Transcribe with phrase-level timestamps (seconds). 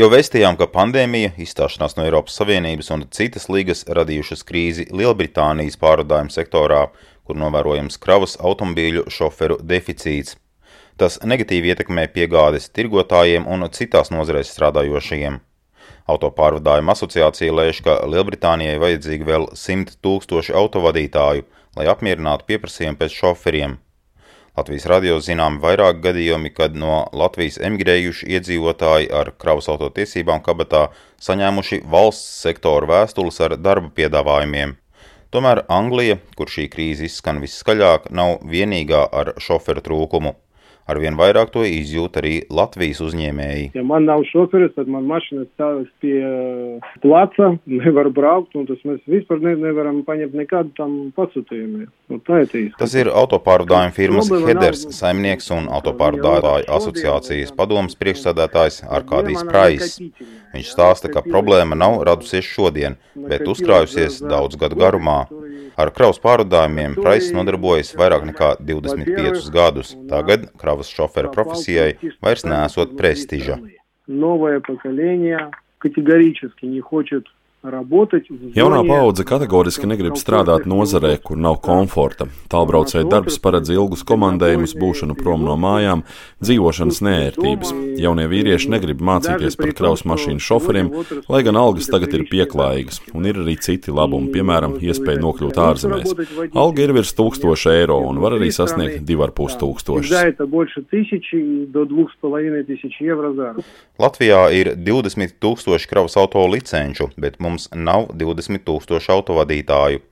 [0.00, 6.32] Jau vēstījām, ka pandēmija, izstāšanās no Eiropas Savienības un citas līgas radījušas krīzi Lielbritānijas pārvadājuma
[6.32, 6.78] sektorā,
[7.28, 10.38] kur novērojams kravas automobīļu šoferu deficīts.
[10.96, 15.36] Tas negatīvi ietekmē piegādes tirgotājiem un citās nozarēs strādājošajiem.
[16.14, 21.44] Autopārvadājuma asociācija lēš, ka Lielbritānijai vajadzīgi vēl 100 tūkstoši autovadītāju,
[21.76, 23.76] lai apmierinātu pieprasījumu pēc šoferiem.
[24.60, 30.82] Latvijas radio zināmi vairāk gadījumi, kad no Latvijas emigrējuši iedzīvotāji ar kravas auto tiesībām kabatā
[31.24, 34.74] saņēmuši valsts sektoru vēstules ar darba piedāvājumiem.
[35.32, 40.34] Tomēr Anglija, kur šī krīze izskan viskaļāk, nav vienīgā ar šoferu trūkumu.
[40.90, 43.70] Arvien vairāk to izjūt arī Latvijas uzņēmēji.
[43.76, 48.80] Ja man nav šoferis, tad man mašīna stāvēs pie uh, placa, nevar braukt, un tas
[48.88, 51.86] mēs vispār ne, nevaram paņemt nekādu tam pasūtījumu.
[52.10, 52.74] Nu, tā ir tīsa.
[52.80, 59.98] Tas ir autopārvadājuma firmas Heders saimnieks un autopārvadātāju asociācijas padomas priekšsādātājs Arkādijs Prais.
[60.50, 65.20] Viņš stāsta, ka problēma nav radusies šodien, bet uzkrājusies daudz gadu garumā.
[65.75, 69.95] Ar kravas pārvadājumiem Praiss nodarbojas vairāk nekā 25 gadus.
[70.09, 73.59] Tagad kravas šofera profesijai vairs nesot prestiža.
[74.07, 77.25] Новое поколение категорически не хочет
[78.56, 82.24] Jaunā paudze kategoriski negrib strādāt nozarē, kur nav komforta.
[82.48, 86.00] Tālbraucēju darbs paredz ilgus komandējumus, būšanu prom no mājām,
[86.40, 87.72] dzīvošanas nērtības.
[88.00, 90.88] Jaunie vīrieši negrib mācīties par kraus mašīnu šoferiem,
[91.28, 96.16] lai gan algas tagad ir pieklājīgas, un ir arī citi labumi, piemēram, iespēja nokļūt ārzemēs.
[96.56, 100.08] Alga ir virs 1000 eiro un var arī sasniegt 2,5 tūkstošus.
[104.00, 110.04] Latvijā ir 20 tūkstoši kravas auto licenču, bet mums mums nav 20 tūkstoši autovadītāju.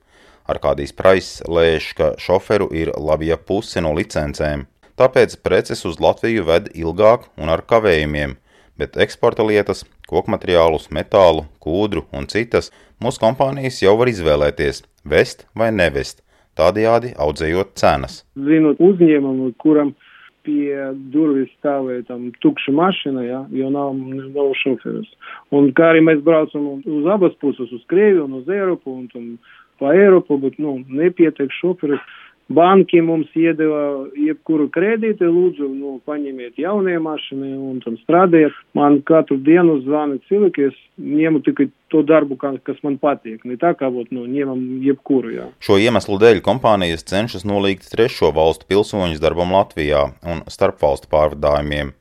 [0.49, 4.65] Arkādijs Prais lēš, ka šoferu ir labija puse no licencēm,
[4.99, 8.35] tāpēc preces uz Latviju ved ilgāk un ar kavējumiem,
[8.79, 15.69] bet eksporta lietas, kokmateriālus, metālu, kūdru un citas mūsu kompānijas jau var izvēlēties– vest vai
[15.71, 16.23] nevest,
[16.59, 18.23] tādējādi audzējot cenas.
[18.35, 19.93] Zinot uzņēmumu, kuram
[20.47, 20.73] pie
[21.13, 23.95] durvis stāvēja tam tukša mašīna, ja, jo nav,
[24.35, 25.09] nav šoferis.
[25.55, 29.33] Un kā arī mēs braucam uz abas puses, uz Krieviju un uz Eiropu un, un
[29.79, 32.01] pa Eiropu, bet, nu, nepietiek šoferis.
[32.49, 38.55] Banki mums iedeva jebkuru kredīti, lūdzu, nu, paņemiet jaunie mašīnu un tam strādājiet.
[38.73, 43.45] Man katru dienu zvana cilvēki, es ņemu tikai to darbu, kas man patīk.
[43.45, 45.45] Ne tā kā, būt, nu, ņemam jebkuru, jā.
[45.61, 51.93] Šo iemeslu dēļ kompānijas cenšas nolīgt trešo valstu pilsoņus darbam Latvijā un starpvalstu pārvadājumiem.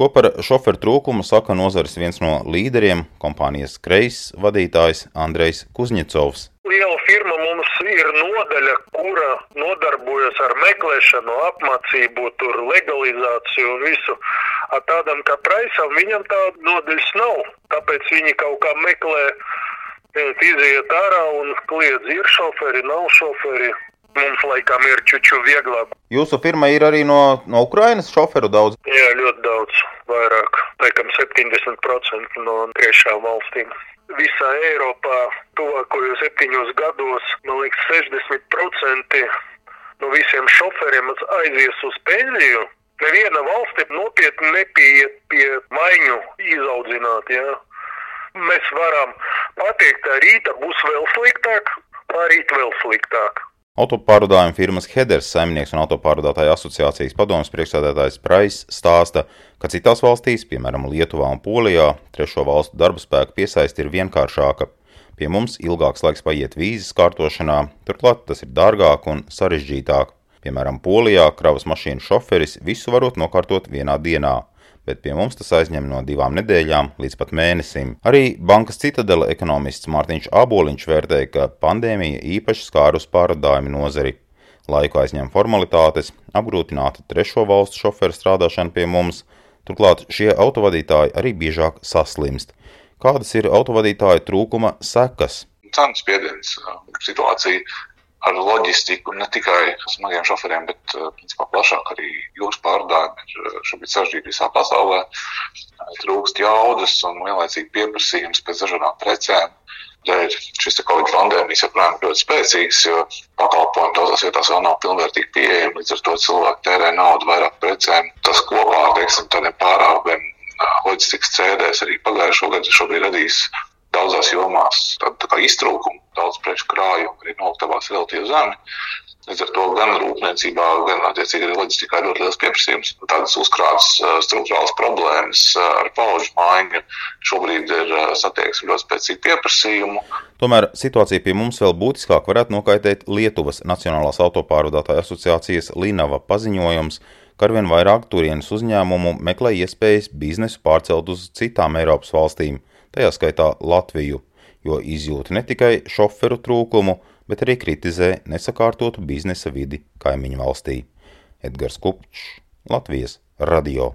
[0.00, 6.48] Ko par šoferu trūkumu saka nozares viens no līderiem- kompānijas Kreis vadītājs Andrejs Kuzņecovs.
[7.10, 14.14] Firma mums ir nodaļa, kura nodarbojas ar meklēšanu, apmācību, tur legalizāciju un visu.
[14.70, 17.40] A tādam kā Praisam viņam tāda nodaļas nav,
[17.74, 19.24] tāpēc viņi kaut kā meklē,
[20.20, 23.74] iziet ārā un kliedz, ir šoferi, nav šoferi.
[24.14, 25.90] Mums laikam ir čuču vieglāk.
[26.14, 28.78] Jūsu firma ir arī no, no Ukrainas šoferu daudz?
[28.86, 33.70] Jā, ļoti daudz, vairāk, laikam 70% no trešām valstīm.
[34.18, 35.18] Visā Eiropā
[35.58, 39.20] tuvākajos septiņos gados, man liekas, 60%
[40.00, 42.64] no visiem šoferiem aizies uz pensiju.
[43.00, 46.16] Neviena valsts nopietni nepieiet pie maiņu
[46.54, 47.30] izaudzināt.
[47.36, 47.54] Ja?
[48.50, 49.14] Mēs varam
[49.60, 51.70] pateikt, ka rīta būs vēl sliktāk,
[52.12, 53.40] pārīt vēl sliktāk.
[53.78, 59.22] Autopārvadājuma firmas Heders saimnieks un autopārvadātāja asociācijas padomas priekšsēdētājs Prais stāsta,
[59.62, 64.66] ka citās valstīs, piemēram Lietuvā un Polijā, trešo valstu darba spēku piesaisti ir vienkāršāka.
[65.14, 70.16] Pie mums ilgāks laiks paiet vīzes kārtošanā, turklāt tas ir dārgāk un sarežģītāk.
[70.42, 74.40] Piemēram, Polijā kravas mašīnu šoferis visu varot nokārtot vienā dienā
[74.88, 77.96] bet pie mums tas aizņem no divām nedēļām līdz pat mēnesim.
[78.06, 84.16] Arī bankas citadela ekonomists Mārtiņš Aboliņš vērtēja, ka pandēmija īpaši skārus pārādājumu nozari.
[84.70, 89.24] Laiku aizņem formalitātes, apgrūtināta trešo valstu šoferu strādāšana pie mums,
[89.66, 92.54] turklāt šie autovadītāji arī biežāk saslimst.
[93.00, 95.46] Kādas ir autovadītāju trūkuma sekas?
[95.74, 96.56] Cenu spiediens
[97.06, 97.62] situācija
[98.28, 103.60] ar loģistiku, ne tikai smagiem šoferiem, bet eh, principā, plašāk arī jūras pārdājumi ir eh,
[103.70, 105.00] šobrīd sarežģīti visā pasaulē.
[106.02, 109.56] Trūkst jaudas un vienlaicīgi pieprasījums pēc dažādām precēm.
[110.08, 113.00] Dēļ šis Covid pandēmijas joprojām ir ļoti spēcīgs, jo
[113.40, 115.74] pakalpojumi daudzās vietās vēl nav pilnvērtīgi pieejami.
[115.76, 118.08] Līdz ar to cilvēki tērē naudu vairāk precēm.
[118.24, 120.24] Tas kopā ar tādiem pārāviem
[120.86, 123.42] loģistikas cēdēs arī pagājušo gadu šobrīd radīs
[123.94, 124.80] daudzās jomās
[125.50, 128.58] iztrūkuma, daudz preču krājumu arī noliktavās relatīvi zemi.
[129.28, 132.92] Līdz ar to gan rūpniecībā, gan attiecīgi arī loģistikā ir ļoti liels pieprasījums.
[133.04, 133.90] Tādas uzkrātas
[134.24, 136.80] struktūrāls problēmas ar pauģu maiņu
[137.28, 140.02] šobrīd ir satieksme ļoti spēcīgu pieprasījumu.
[140.40, 146.98] Tomēr situācija pie mums vēl būtiskāk varētu nokaitēt Lietuvas Nacionālās autopārvadātāju asociācijas Līnava paziņojums,
[147.36, 152.58] ka arvien vairāk turienes uzņēmumu meklē iespējas biznesu pārcelt uz citām Eiropas valstīm,
[152.94, 154.20] tajā skaitā Latviju,
[154.66, 156.98] jo izjūta ne tikai šoferu trūkumu,
[157.30, 160.82] bet arī kritizē nesakārtotu biznesa vidi kaimiņu valstī.
[161.46, 163.94] Edgars Kupčs, Latvijas radio.